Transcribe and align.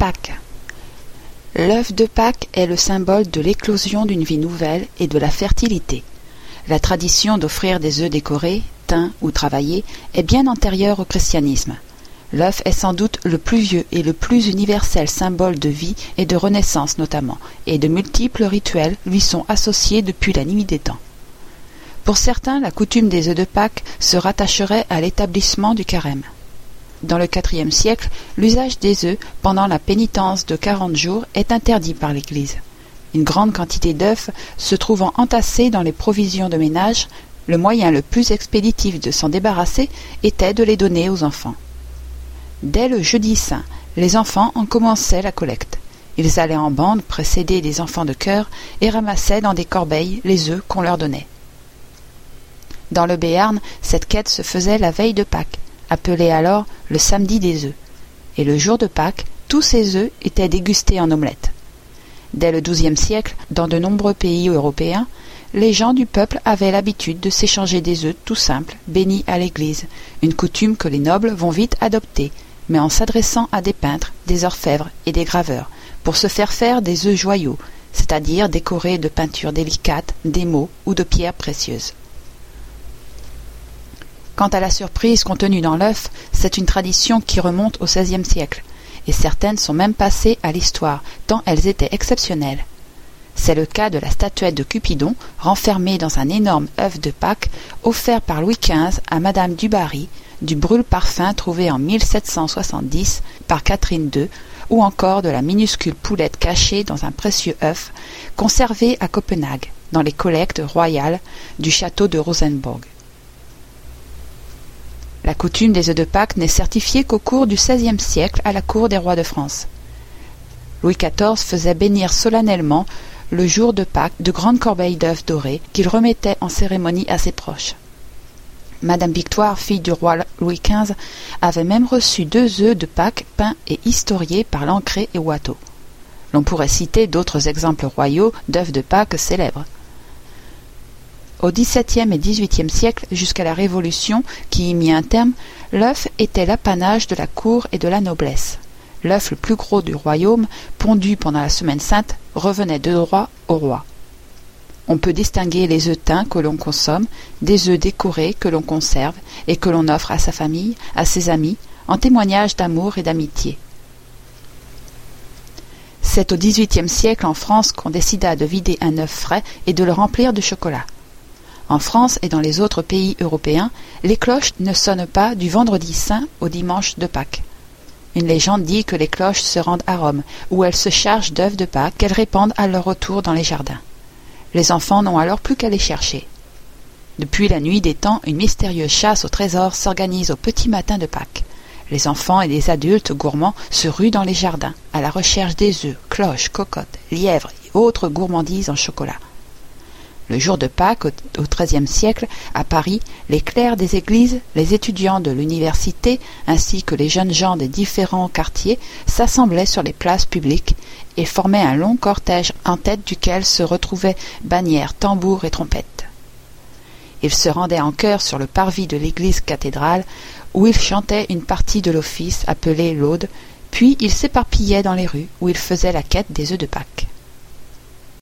Pâques. 0.00 0.32
L'œuf 1.54 1.92
de 1.92 2.06
Pâques 2.06 2.48
est 2.54 2.64
le 2.64 2.78
symbole 2.78 3.28
de 3.28 3.42
l'éclosion 3.42 4.06
d'une 4.06 4.24
vie 4.24 4.38
nouvelle 4.38 4.86
et 4.98 5.06
de 5.06 5.18
la 5.18 5.28
fertilité. 5.28 6.02
La 6.68 6.78
tradition 6.78 7.36
d'offrir 7.36 7.80
des 7.80 8.00
œufs 8.00 8.08
décorés, 8.08 8.62
teints 8.86 9.12
ou 9.20 9.30
travaillés 9.30 9.84
est 10.14 10.22
bien 10.22 10.46
antérieure 10.46 11.00
au 11.00 11.04
christianisme. 11.04 11.74
L'œuf 12.32 12.62
est 12.64 12.72
sans 12.72 12.94
doute 12.94 13.18
le 13.24 13.36
plus 13.36 13.58
vieux 13.58 13.84
et 13.92 14.02
le 14.02 14.14
plus 14.14 14.48
universel 14.48 15.06
symbole 15.06 15.58
de 15.58 15.68
vie 15.68 15.96
et 16.16 16.24
de 16.24 16.34
renaissance 16.34 16.96
notamment, 16.96 17.36
et 17.66 17.76
de 17.76 17.88
multiples 17.88 18.44
rituels 18.44 18.96
lui 19.04 19.20
sont 19.20 19.44
associés 19.48 20.00
depuis 20.00 20.32
la 20.32 20.46
nuit 20.46 20.64
des 20.64 20.78
temps. 20.78 20.98
Pour 22.04 22.16
certains, 22.16 22.58
la 22.58 22.70
coutume 22.70 23.10
des 23.10 23.28
œufs 23.28 23.36
de 23.36 23.44
Pâques 23.44 23.84
se 23.98 24.16
rattacherait 24.16 24.86
à 24.88 25.02
l'établissement 25.02 25.74
du 25.74 25.84
carême. 25.84 26.22
Dans 27.02 27.16
le 27.16 27.28
IVe 27.52 27.70
siècle, 27.70 28.10
l'usage 28.36 28.78
des 28.78 29.06
œufs 29.06 29.18
pendant 29.40 29.66
la 29.66 29.78
pénitence 29.78 30.44
de 30.44 30.56
quarante 30.56 30.96
jours 30.96 31.24
est 31.34 31.50
interdit 31.50 31.94
par 31.94 32.12
l'Église. 32.12 32.56
Une 33.14 33.24
grande 33.24 33.54
quantité 33.54 33.94
d'œufs 33.94 34.30
se 34.58 34.74
trouvant 34.74 35.12
entassés 35.16 35.70
dans 35.70 35.82
les 35.82 35.92
provisions 35.92 36.48
de 36.48 36.58
ménage, 36.58 37.08
le 37.46 37.56
moyen 37.56 37.90
le 37.90 38.02
plus 38.02 38.30
expéditif 38.30 39.00
de 39.00 39.10
s'en 39.10 39.30
débarrasser 39.30 39.88
était 40.22 40.54
de 40.54 40.62
les 40.62 40.76
donner 40.76 41.08
aux 41.08 41.24
enfants. 41.24 41.54
Dès 42.62 42.88
le 42.88 43.02
jeudi 43.02 43.34
saint, 43.34 43.64
les 43.96 44.16
enfants 44.16 44.52
en 44.54 44.66
commençaient 44.66 45.22
la 45.22 45.32
collecte. 45.32 45.78
Ils 46.18 46.38
allaient 46.38 46.54
en 46.54 46.70
bande 46.70 47.02
précédés 47.02 47.62
des 47.62 47.80
enfants 47.80 48.04
de 48.04 48.12
chœur 48.12 48.50
et 48.82 48.90
ramassaient 48.90 49.40
dans 49.40 49.54
des 49.54 49.64
corbeilles 49.64 50.20
les 50.24 50.50
œufs 50.50 50.62
qu'on 50.68 50.82
leur 50.82 50.98
donnait. 50.98 51.26
Dans 52.92 53.06
le 53.06 53.16
Béarn, 53.16 53.60
cette 53.80 54.06
quête 54.06 54.28
se 54.28 54.42
faisait 54.42 54.78
la 54.78 54.90
veille 54.90 55.14
de 55.14 55.22
Pâques, 55.22 55.58
appelée 55.90 56.30
alors 56.30 56.66
le 56.88 56.98
samedi 56.98 57.40
des 57.40 57.66
œufs, 57.66 57.74
et 58.38 58.44
le 58.44 58.56
jour 58.56 58.78
de 58.78 58.86
Pâques, 58.86 59.26
tous 59.48 59.62
ces 59.62 59.96
œufs 59.96 60.10
étaient 60.22 60.48
dégustés 60.48 61.00
en 61.00 61.10
omelette. 61.10 61.52
Dès 62.32 62.52
le 62.52 62.60
XIIe 62.60 62.96
siècle, 62.96 63.34
dans 63.50 63.66
de 63.66 63.78
nombreux 63.78 64.14
pays 64.14 64.48
européens, 64.48 65.06
les 65.52 65.72
gens 65.72 65.92
du 65.92 66.06
peuple 66.06 66.40
avaient 66.44 66.70
l'habitude 66.70 67.18
de 67.18 67.28
s'échanger 67.28 67.80
des 67.80 68.04
œufs 68.04 68.14
tout 68.24 68.36
simples, 68.36 68.76
bénis 68.86 69.24
à 69.26 69.38
l'église, 69.38 69.86
une 70.22 70.34
coutume 70.34 70.76
que 70.76 70.86
les 70.86 71.00
nobles 71.00 71.30
vont 71.30 71.50
vite 71.50 71.76
adopter, 71.80 72.30
mais 72.68 72.78
en 72.78 72.88
s'adressant 72.88 73.48
à 73.50 73.60
des 73.60 73.72
peintres, 73.72 74.12
des 74.28 74.44
orfèvres 74.44 74.90
et 75.06 75.12
des 75.12 75.24
graveurs, 75.24 75.68
pour 76.04 76.16
se 76.16 76.28
faire 76.28 76.52
faire 76.52 76.82
des 76.82 77.08
œufs 77.08 77.16
joyaux, 77.16 77.58
c'est-à-dire 77.92 78.48
décorés 78.48 78.98
de 78.98 79.08
peintures 79.08 79.52
délicates, 79.52 80.14
d'émaux 80.24 80.70
ou 80.86 80.94
de 80.94 81.02
pierres 81.02 81.34
précieuses. 81.34 81.94
Quant 84.40 84.48
à 84.48 84.60
la 84.60 84.70
surprise 84.70 85.22
contenue 85.22 85.60
dans 85.60 85.76
l'œuf, 85.76 86.08
c'est 86.32 86.56
une 86.56 86.64
tradition 86.64 87.20
qui 87.20 87.40
remonte 87.40 87.76
au 87.82 87.84
XVIe 87.84 88.24
siècle, 88.24 88.64
et 89.06 89.12
certaines 89.12 89.58
sont 89.58 89.74
même 89.74 89.92
passées 89.92 90.38
à 90.42 90.50
l'histoire, 90.50 91.02
tant 91.26 91.42
elles 91.44 91.66
étaient 91.66 91.90
exceptionnelles. 91.92 92.64
C'est 93.34 93.54
le 93.54 93.66
cas 93.66 93.90
de 93.90 93.98
la 93.98 94.08
statuette 94.08 94.54
de 94.54 94.62
Cupidon, 94.62 95.14
renfermée 95.38 95.98
dans 95.98 96.18
un 96.18 96.30
énorme 96.30 96.68
œuf 96.80 96.98
de 96.98 97.10
Pâques, 97.10 97.50
offert 97.82 98.22
par 98.22 98.40
Louis 98.40 98.56
XV 98.58 99.02
à 99.10 99.20
Madame 99.20 99.56
du 99.56 99.68
Barry, 99.68 100.08
du 100.40 100.56
brûle-parfum 100.56 101.34
trouvé 101.34 101.70
en 101.70 101.78
1770 101.78 103.22
par 103.46 103.62
Catherine 103.62 104.10
II, 104.16 104.30
ou 104.70 104.82
encore 104.82 105.20
de 105.20 105.28
la 105.28 105.42
minuscule 105.42 105.94
poulette 105.94 106.38
cachée 106.38 106.82
dans 106.82 107.04
un 107.04 107.10
précieux 107.10 107.56
œuf, 107.62 107.92
conservé 108.36 108.96
à 109.00 109.08
Copenhague, 109.08 109.70
dans 109.92 110.00
les 110.00 110.12
collectes 110.12 110.62
royales 110.66 111.20
du 111.58 111.70
château 111.70 112.08
de 112.08 112.18
Rosenborg. 112.18 112.86
La 115.30 115.34
coutume 115.34 115.72
des 115.72 115.90
œufs 115.90 115.94
de 115.94 116.02
Pâques 116.02 116.36
n'est 116.36 116.48
certifiée 116.48 117.04
qu'au 117.04 117.20
cours 117.20 117.46
du 117.46 117.54
XVIe 117.54 118.00
siècle 118.00 118.42
à 118.44 118.52
la 118.52 118.62
cour 118.62 118.88
des 118.88 118.98
rois 118.98 119.14
de 119.14 119.22
France. 119.22 119.68
Louis 120.82 120.96
XIV 120.96 121.36
faisait 121.36 121.74
bénir 121.74 122.12
solennellement 122.12 122.84
le 123.30 123.46
jour 123.46 123.72
de 123.72 123.84
Pâques 123.84 124.12
de 124.18 124.32
grandes 124.32 124.58
corbeilles 124.58 124.96
d'œufs 124.96 125.24
dorés 125.24 125.60
qu'il 125.72 125.86
remettait 125.86 126.36
en 126.40 126.48
cérémonie 126.48 127.06
à 127.08 127.16
ses 127.16 127.30
proches. 127.30 127.76
Madame 128.82 129.12
Victoire, 129.12 129.56
fille 129.56 129.78
du 129.78 129.92
roi 129.92 130.16
Louis 130.40 130.60
XV, 130.60 130.94
avait 131.40 131.62
même 131.62 131.86
reçu 131.86 132.24
deux 132.24 132.62
œufs 132.62 132.76
de 132.76 132.86
Pâques 132.86 133.24
peints 133.36 133.54
et 133.68 133.78
historiés 133.84 134.42
par 134.42 134.66
Lancret 134.66 135.08
et 135.14 135.18
Watteau. 135.20 135.56
L'on 136.32 136.42
pourrait 136.42 136.66
citer 136.66 137.06
d'autres 137.06 137.46
exemples 137.46 137.86
royaux 137.86 138.32
d'œufs 138.48 138.72
de 138.72 138.80
Pâques 138.80 139.16
célèbres. 139.16 139.64
Au 141.42 141.50
XVIIe 141.50 142.12
et 142.12 142.18
XVIIIe 142.18 142.68
siècle, 142.68 143.06
jusqu'à 143.10 143.44
la 143.44 143.54
Révolution 143.54 144.22
qui 144.50 144.70
y 144.70 144.74
mit 144.74 144.92
un 144.92 145.02
terme, 145.02 145.32
l'œuf 145.72 146.06
était 146.18 146.44
l'apanage 146.44 147.06
de 147.06 147.14
la 147.14 147.26
cour 147.26 147.66
et 147.72 147.78
de 147.78 147.88
la 147.88 148.02
noblesse. 148.02 148.58
L'œuf 149.04 149.30
le 149.30 149.38
plus 149.38 149.56
gros 149.56 149.80
du 149.80 149.94
royaume, 149.94 150.46
pondu 150.76 151.16
pendant 151.16 151.40
la 151.40 151.48
semaine 151.48 151.80
sainte, 151.80 152.16
revenait 152.34 152.78
de 152.78 152.92
droit 152.92 153.30
au 153.48 153.56
roi. 153.56 153.86
On 154.86 154.98
peut 154.98 155.14
distinguer 155.14 155.66
les 155.66 155.88
œufs 155.88 156.04
teints 156.04 156.26
que 156.26 156.38
l'on 156.38 156.58
consomme 156.58 157.06
des 157.40 157.70
œufs 157.70 157.78
décorés 157.78 158.34
que 158.34 158.48
l'on 158.48 158.60
conserve 158.60 159.14
et 159.46 159.56
que 159.56 159.70
l'on 159.70 159.88
offre 159.88 160.10
à 160.10 160.18
sa 160.18 160.32
famille, 160.32 160.74
à 160.94 161.06
ses 161.06 161.30
amis, 161.30 161.56
en 161.88 161.96
témoignage 161.96 162.54
d'amour 162.54 162.98
et 162.98 163.02
d'amitié. 163.02 163.56
C'est 166.02 166.32
au 166.32 166.36
XVIIIe 166.36 166.88
siècle 166.88 167.24
en 167.24 167.34
France 167.34 167.72
qu'on 167.72 167.88
décida 167.88 168.36
de 168.36 168.44
vider 168.44 168.76
un 168.82 168.98
œuf 168.98 169.10
frais 169.10 169.44
et 169.66 169.72
de 169.72 169.84
le 169.84 169.92
remplir 169.92 170.34
de 170.34 170.42
chocolat. 170.42 170.84
En 171.70 171.78
France 171.78 172.18
et 172.22 172.28
dans 172.28 172.40
les 172.40 172.60
autres 172.60 172.82
pays 172.82 173.16
européens, 173.20 173.70
les 174.02 174.16
cloches 174.16 174.54
ne 174.58 174.72
sonnent 174.72 175.06
pas 175.06 175.36
du 175.36 175.48
vendredi 175.48 175.92
saint 175.92 176.26
au 176.40 176.48
dimanche 176.48 176.98
de 176.98 177.06
Pâques. 177.06 177.44
Une 178.16 178.26
légende 178.26 178.64
dit 178.64 178.84
que 178.84 178.96
les 178.96 179.06
cloches 179.06 179.40
se 179.42 179.60
rendent 179.60 179.84
à 179.86 179.96
Rome, 179.96 180.24
où 180.50 180.64
elles 180.64 180.74
se 180.74 180.90
chargent 180.90 181.32
d'œufs 181.32 181.56
de 181.56 181.66
Pâques 181.66 181.94
qu'elles 181.96 182.12
répandent 182.12 182.54
à 182.56 182.66
leur 182.66 182.82
retour 182.82 183.22
dans 183.22 183.34
les 183.34 183.44
jardins. 183.44 183.78
Les 184.52 184.72
enfants 184.72 185.04
n'ont 185.04 185.18
alors 185.18 185.38
plus 185.38 185.54
qu'à 185.54 185.68
les 185.68 185.78
chercher. 185.78 186.26
Depuis 187.20 187.46
la 187.46 187.60
nuit 187.60 187.80
des 187.80 187.94
temps, 187.94 188.20
une 188.26 188.38
mystérieuse 188.38 188.90
chasse 188.90 189.24
au 189.24 189.28
trésor 189.28 189.76
s'organise 189.76 190.32
au 190.32 190.36
petit 190.36 190.68
matin 190.68 190.98
de 190.98 191.06
Pâques. 191.06 191.44
Les 191.92 192.08
enfants 192.08 192.40
et 192.40 192.48
les 192.48 192.68
adultes 192.68 193.12
gourmands 193.12 193.54
se 193.70 193.86
ruent 193.86 194.10
dans 194.10 194.24
les 194.24 194.34
jardins, 194.34 194.74
à 194.92 195.00
la 195.00 195.10
recherche 195.10 195.54
des 195.54 195.86
œufs, 195.86 195.96
cloches, 196.08 196.48
cocottes, 196.48 196.98
lièvres 197.12 197.52
et 197.64 197.70
autres 197.74 198.08
gourmandises 198.08 198.70
en 198.70 198.76
chocolat. 198.76 199.20
Le 200.30 200.38
jour 200.38 200.58
de 200.58 200.68
Pâques, 200.68 201.06
au 201.06 201.42
XIIIe 201.42 201.88
siècle, 201.88 202.28
à 202.54 202.62
Paris, 202.62 203.00
les 203.28 203.40
clercs 203.40 203.76
des 203.76 203.96
églises, 203.96 204.38
les 204.54 204.74
étudiants 204.74 205.18
de 205.18 205.32
l'université, 205.32 206.20
ainsi 206.46 206.84
que 206.84 206.94
les 206.94 207.08
jeunes 207.08 207.34
gens 207.34 207.56
des 207.56 207.66
différents 207.66 208.28
quartiers 208.28 208.78
s'assemblaient 209.06 209.66
sur 209.66 209.82
les 209.82 209.92
places 209.92 210.26
publiques 210.26 210.76
et 211.16 211.24
formaient 211.24 211.58
un 211.60 211.74
long 211.74 211.96
cortège 211.96 212.52
en 212.64 212.76
tête 212.76 213.04
duquel 213.04 213.44
se 213.44 213.64
retrouvaient 213.64 214.14
bannières, 214.44 214.94
tambours 214.94 215.44
et 215.44 215.50
trompettes. 215.50 216.04
Ils 217.24 217.34
se 217.34 217.48
rendaient 217.48 217.80
en 217.80 217.90
chœur 217.90 218.22
sur 218.22 218.38
le 218.38 218.46
parvis 218.46 218.86
de 218.86 218.96
l'église 218.96 219.40
cathédrale, 219.40 220.04
où 220.54 220.68
ils 220.68 220.78
chantaient 220.78 221.26
une 221.28 221.42
partie 221.42 221.82
de 221.82 221.90
l'office 221.90 222.44
appelée 222.46 222.94
l'Aude, 222.94 223.28
puis 223.72 223.96
ils 223.98 224.12
s'éparpillaient 224.12 224.84
dans 224.84 224.94
les 224.94 225.06
rues, 225.06 225.26
où 225.40 225.48
ils 225.48 225.56
faisaient 225.56 225.90
la 225.90 226.04
quête 226.04 226.30
des 226.30 226.52
œufs 226.52 226.58
de 226.58 226.66
Pâques. 226.66 227.09